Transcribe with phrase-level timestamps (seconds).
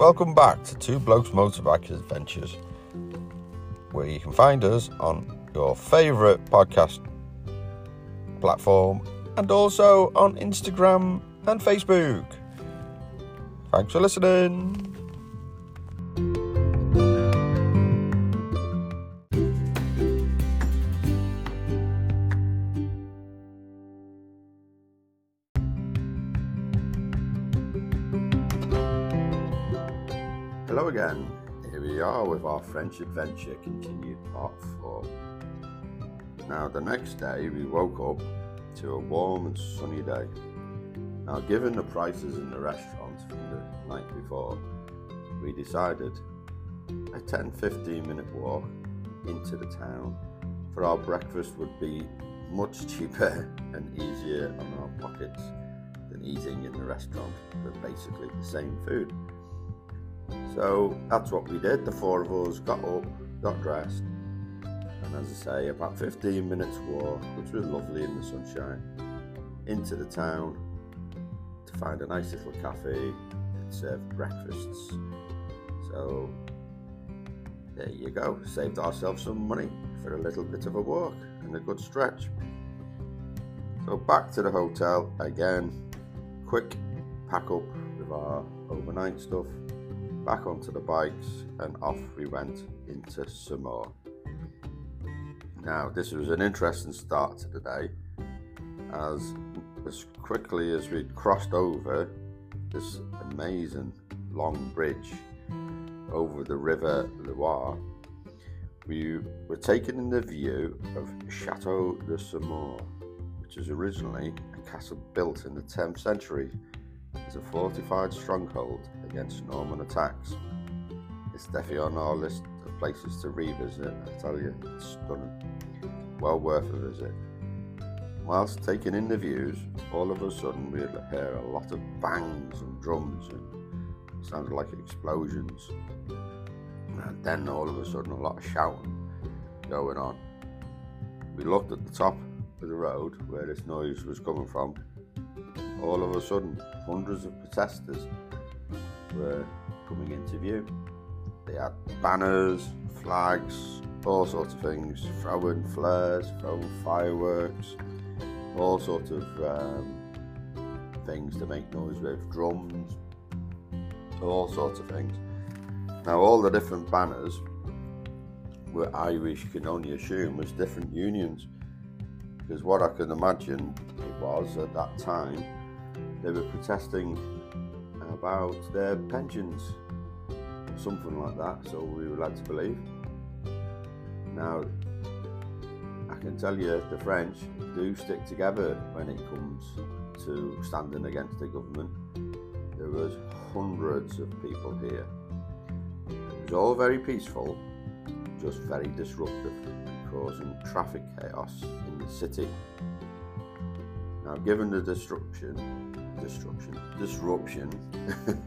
[0.00, 2.56] welcome back to Two Blokes Motorbike Adventures,
[3.92, 7.06] where you can find us on your favourite podcast
[8.40, 9.02] platform
[9.36, 12.24] and also on Instagram and Facebook.
[13.70, 14.89] Thanks for listening.
[32.70, 35.04] French adventure continued part 4.
[36.48, 38.24] Now, the next day we woke up
[38.76, 40.26] to a warm and sunny day.
[41.26, 44.58] Now, given the prices in the restaurants from the night before,
[45.42, 46.12] we decided
[47.14, 48.64] a 10 15 minute walk
[49.26, 50.16] into the town
[50.74, 52.06] for our breakfast would be
[52.50, 55.42] much cheaper and easier on our pockets
[56.10, 59.12] than eating in the restaurant for basically the same food.
[60.54, 61.84] So that's what we did.
[61.84, 63.04] The four of us got up,
[63.40, 64.02] got dressed,
[64.62, 68.82] and as I say, about 15 minutes walk, which was lovely in the sunshine,
[69.66, 70.56] into the town
[71.66, 74.90] to find a nice little cafe that served breakfasts.
[75.90, 76.30] So
[77.76, 79.70] there you go, saved ourselves some money
[80.02, 82.28] for a little bit of a walk and a good stretch.
[83.86, 85.72] So back to the hotel again,
[86.46, 86.76] quick
[87.28, 87.62] pack up
[87.98, 89.46] with our overnight stuff
[90.30, 93.90] back onto the bikes, and off we went into Saumur.
[95.64, 97.90] Now, this was an interesting start to the day,
[98.92, 99.34] as
[99.88, 102.12] as quickly as we crossed over
[102.72, 103.00] this
[103.32, 103.92] amazing
[104.30, 105.10] long bridge
[106.12, 107.76] over the River Loire,
[108.86, 112.80] we were taken in the view of Chateau de Saumur,
[113.40, 116.52] which was originally a castle built in the 10th century
[117.26, 120.36] as a fortified stronghold against Norman attacks.
[121.34, 123.94] It's definitely on our list of places to revisit.
[124.06, 126.18] I tell you, it's stunning.
[126.20, 127.12] Well worth a visit.
[128.24, 129.56] Whilst taking in the views,
[129.92, 134.72] all of a sudden we hear a lot of bangs and drums and sounded like
[134.72, 135.70] explosions.
[137.02, 139.10] And then all of a sudden a lot of shouting
[139.68, 140.18] going on.
[141.36, 142.16] We looked at the top
[142.60, 144.74] of the road where this noise was coming from.
[145.82, 148.06] All of a sudden, hundreds of protesters
[149.14, 149.46] were
[149.88, 150.66] coming into view.
[151.46, 152.68] They had banners,
[153.02, 157.76] flags, all sorts of things, throwing flares, throwing fireworks,
[158.56, 159.96] all sorts of um,
[161.06, 162.96] things to make noise with, drums,
[164.22, 165.16] all sorts of things.
[166.06, 167.40] Now, all the different banners
[168.72, 171.46] were Irish, you can only assume, was different unions.
[172.38, 175.44] Because what I can imagine it was at that time,
[176.22, 177.18] they were protesting
[178.12, 179.62] about their pensions,
[180.76, 182.78] something like that, so we were led to believe.
[184.34, 184.62] Now,
[186.10, 187.36] I can tell you the French
[187.74, 189.64] do stick together when it comes
[190.24, 191.90] to standing against the government.
[192.76, 193.16] There was
[193.52, 195.06] hundreds of people here.
[196.08, 197.58] It was all very peaceful,
[198.40, 199.52] just very disruptive,
[200.10, 202.48] causing traffic chaos in the city.
[204.24, 205.56] Now, given the destruction,
[206.20, 207.70] destruction, disruption,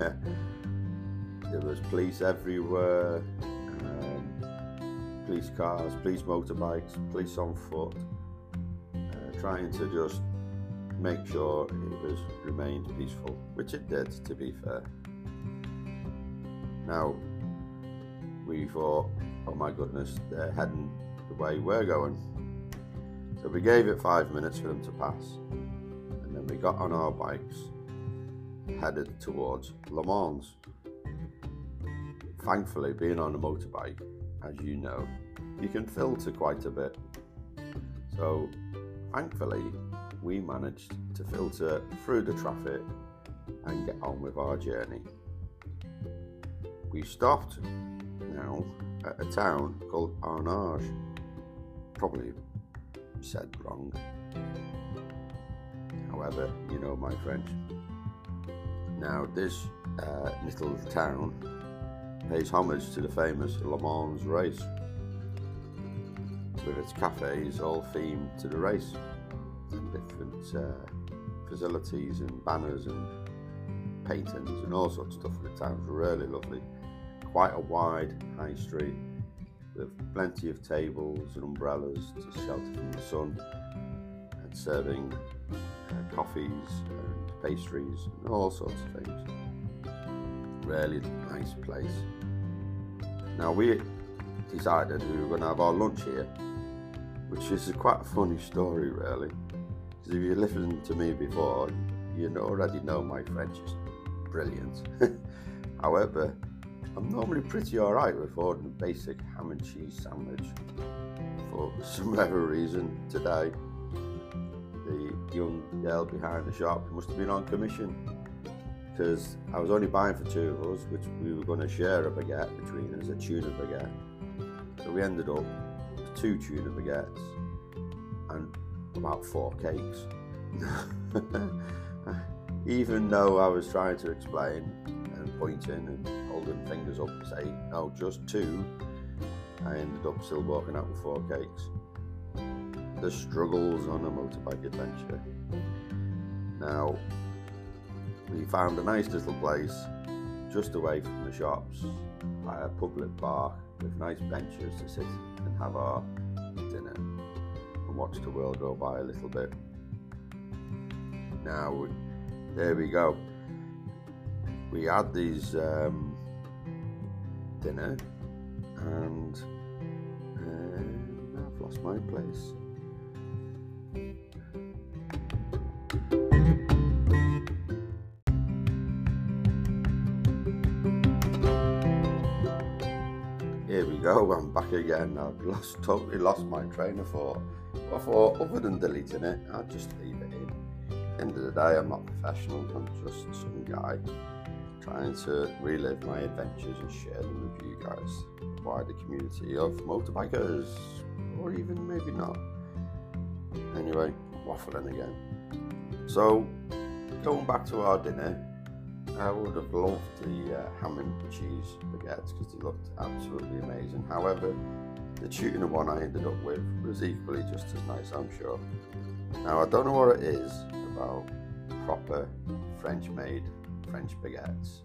[1.51, 7.95] there was police everywhere, um, police cars, police motorbikes, police on foot,
[8.95, 10.21] uh, trying to just
[10.99, 14.83] make sure it was remained peaceful, which it did, to be fair.
[16.87, 17.15] Now,
[18.45, 19.09] we thought,
[19.47, 20.91] oh my goodness, they're heading
[21.29, 22.17] the way we're going.
[23.41, 25.37] So we gave it five minutes for them to pass
[26.43, 27.55] and we got on our bikes,
[28.81, 30.55] headed towards Le Mans.
[32.43, 34.01] Thankfully, being on a motorbike,
[34.43, 35.07] as you know,
[35.61, 36.97] you can filter quite a bit.
[38.17, 38.49] So,
[39.13, 39.63] thankfully,
[40.21, 42.81] we managed to filter through the traffic
[43.65, 44.99] and get on with our journey.
[46.91, 47.59] We stopped
[48.35, 48.65] now
[49.05, 50.93] at a town called Arnage.
[51.93, 52.33] Probably
[53.21, 53.93] said wrong
[56.71, 57.47] you know my French.
[58.99, 59.65] Now, this
[59.99, 61.33] uh, little town
[62.29, 64.61] pays homage to the famous Le Mans race,
[66.65, 68.93] with its cafes all themed to the race,
[69.71, 73.07] and different uh, facilities and banners and
[74.05, 75.43] paintings and all sorts of stuff.
[75.43, 76.61] The town's really lovely.
[77.25, 78.95] Quite a wide high street
[79.75, 83.41] with plenty of tables and umbrellas to shelter from the sun
[84.43, 85.11] and serving
[85.93, 89.29] uh, coffees and pastries and all sorts of things.
[90.65, 91.93] really nice place.
[93.37, 93.81] Now we
[94.51, 96.25] decided we were going to have our lunch here,
[97.29, 99.31] which is quite a funny story, really.
[100.01, 101.69] Because if you listened to me before,
[102.17, 103.75] you already know my French is
[104.29, 104.87] brilliant.
[105.81, 106.35] However,
[106.95, 110.45] I'm normally pretty alright with ordering a basic ham and cheese sandwich.
[111.51, 113.51] For some other reason, today,
[115.33, 117.95] young girl behind the shop must have been on commission
[118.91, 122.07] because I was only buying for two of us, which we were going to share
[122.07, 123.89] a baguette between us, a tuna baguette.
[124.83, 125.43] So we ended up
[125.95, 127.19] with two tuna baguettes
[128.29, 128.55] and
[128.95, 130.05] about four cakes.
[132.65, 137.43] Even though I was trying to explain and pointing and holding fingers up to say,
[137.71, 138.63] no, just two,
[139.65, 141.69] I ended up still walking out with four cakes.
[143.03, 145.21] The struggles on a motorbike adventure.
[146.57, 146.97] Now,
[148.31, 149.75] we found a nice little place
[150.49, 151.83] just away from the shops
[152.45, 156.01] by a public park with nice benches to sit and have our
[156.55, 159.51] dinner and watch the world go by a little bit.
[161.43, 161.85] Now,
[162.55, 163.17] there we go.
[164.71, 166.15] We had these um,
[167.59, 167.97] dinner
[168.77, 169.35] and
[170.37, 172.53] uh, I've lost my place.
[173.93, 174.01] Here
[183.85, 185.19] we go, I'm back again.
[185.19, 187.39] I've lost totally lost my train of thought.
[187.93, 190.51] I thought other than deleting it, I'd just leave it in.
[191.19, 193.99] End of the day, I'm not professional, I'm just some guy
[194.81, 198.23] trying to relive my adventures and share them with you guys,
[198.63, 200.67] wider community of motorbikers,
[201.39, 202.39] or even maybe not.
[203.77, 204.13] Anyway,
[204.47, 205.15] waffling again.
[206.07, 206.45] So,
[207.23, 208.45] going back to our dinner,
[209.19, 214.03] I would have loved the uh, ham and cheese baguettes because they looked absolutely amazing.
[214.09, 214.55] However,
[215.21, 218.59] the tuna one I ended up with was equally just as nice, I'm sure.
[219.43, 220.51] Now, I don't know what it is
[220.91, 221.29] about
[221.85, 222.27] proper
[222.81, 223.43] French made
[223.89, 224.79] French baguettes.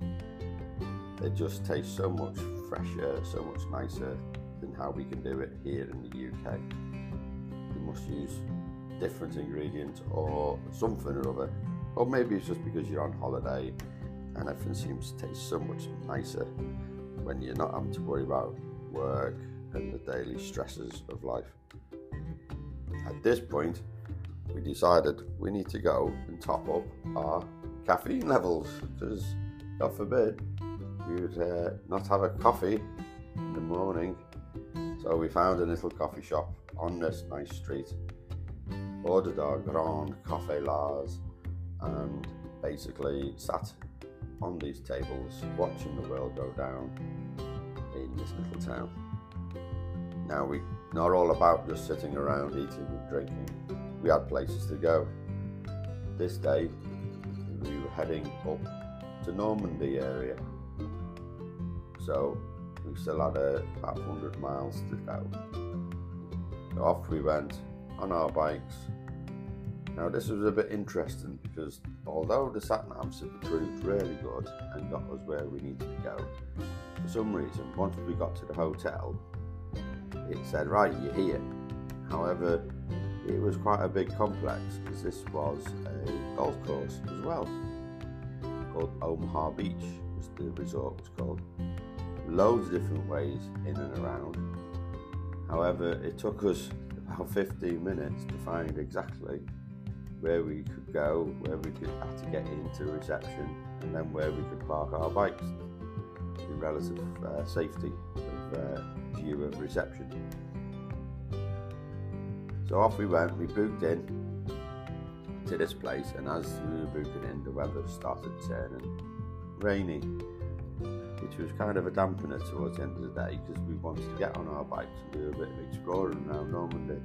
[1.20, 2.36] They just taste so much
[2.68, 4.16] fresher, so much nicer
[4.60, 6.58] than how we can do it here in the UK.
[7.74, 8.40] You must use
[9.00, 11.52] different ingredients or something or other.
[11.96, 13.72] Or maybe it's just because you're on holiday
[14.36, 16.44] and everything seems to taste so much nicer
[17.22, 18.56] when you're not having to worry about
[18.90, 19.36] work
[19.74, 21.52] and the daily stresses of life.
[23.06, 23.82] At this point,
[24.54, 26.84] we decided we need to go and top up
[27.16, 27.44] our
[27.86, 29.34] caffeine levels because,
[29.78, 30.40] God forbid,
[31.08, 32.80] we would uh, not have a coffee
[33.36, 34.16] in the morning.
[35.02, 37.92] So we found a little coffee shop on this nice street,
[39.08, 41.18] ordered our Grand Cafe Lars,
[41.80, 42.26] and
[42.62, 43.72] basically sat
[44.42, 46.90] on these tables watching the world go down
[47.94, 48.90] in this little town.
[50.28, 50.62] Now we're
[50.92, 53.48] not all about just sitting around eating and drinking.
[54.02, 55.08] We had places to go.
[56.18, 56.68] This day
[57.62, 60.36] we were heading up to Normandy area.
[62.04, 62.38] So
[62.86, 65.26] we still had a, about 100 miles to go.
[66.80, 67.54] Off we went
[67.98, 68.74] on our bikes
[69.98, 74.48] now, this was a bit interesting because although the sat navs had proved really good
[74.74, 76.16] and got us where we needed to go,
[77.02, 79.18] for some reason, once we got to the hotel,
[80.30, 81.40] it said, Right, you're here.
[82.08, 82.62] However,
[83.26, 85.66] it was quite a big complex because this was
[86.06, 87.48] a golf course as well
[88.72, 89.74] called Omaha Beach,
[90.16, 91.40] was the resort was called.
[92.28, 94.36] Loads of different ways in and around.
[95.48, 96.70] However, it took us
[97.08, 99.40] about 15 minutes to find exactly
[100.20, 104.30] where we could go, where we could have to get into reception, and then where
[104.30, 105.44] we could park our bikes
[106.40, 108.82] in relative uh, safety of uh,
[109.20, 110.10] view of reception.
[112.68, 114.26] So off we went, we booked in
[115.46, 119.00] to this place, and as we were booking in, the weather started turning
[119.58, 120.00] rainy,
[121.28, 124.02] which was kind of a dampener towards the end of the day because we wanted
[124.10, 127.00] to get on our bikes and do a bit of exploring around Normandy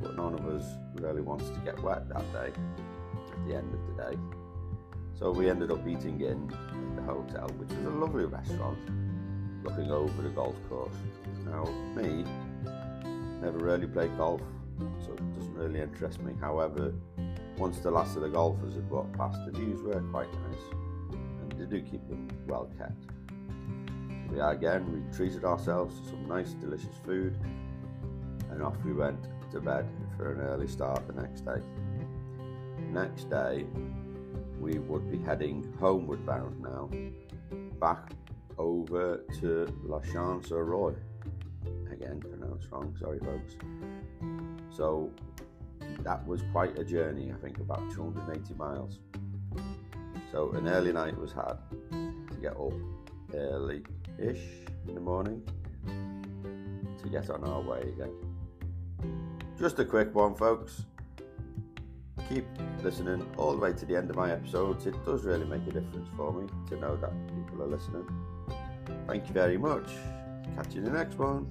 [0.00, 2.52] but none of us really wanted to get wet that day
[3.32, 4.18] at the end of the day.
[5.18, 6.46] So we ended up eating in
[6.94, 8.78] the hotel, which was a lovely restaurant
[9.64, 10.94] looking over the golf course.
[11.44, 11.64] Now,
[11.96, 12.24] me,
[13.42, 14.40] never really played golf,
[15.04, 16.34] so it doesn't really interest me.
[16.40, 16.94] However,
[17.56, 20.62] once the last of the golfers had walked past, the views were quite nice,
[21.68, 23.06] do keep them well kept.
[24.30, 27.38] We again, we treated ourselves to some nice, delicious food,
[28.50, 31.62] and off we went to bed for an early start the next day.
[32.90, 33.66] Next day,
[34.60, 36.90] we would be heading homeward bound now
[37.80, 38.12] back
[38.58, 40.94] over to La Chance Roy.
[41.90, 43.56] Again, pronounced wrong, sorry folks.
[44.70, 45.10] So
[46.02, 49.00] that was quite a journey, I think about 280 miles.
[50.32, 51.58] So an early night was had
[51.90, 52.72] to get up
[53.34, 53.82] early
[54.18, 54.42] ish
[54.86, 55.42] in the morning
[57.02, 58.12] to get on our way again.
[59.58, 60.84] Just a quick one, folks.
[62.28, 62.44] Keep
[62.82, 64.86] listening all the way to the end of my episodes.
[64.86, 68.06] It does really make a difference for me to know that people are listening.
[69.06, 69.88] Thank you very much.
[70.54, 71.50] Catch you in the next one.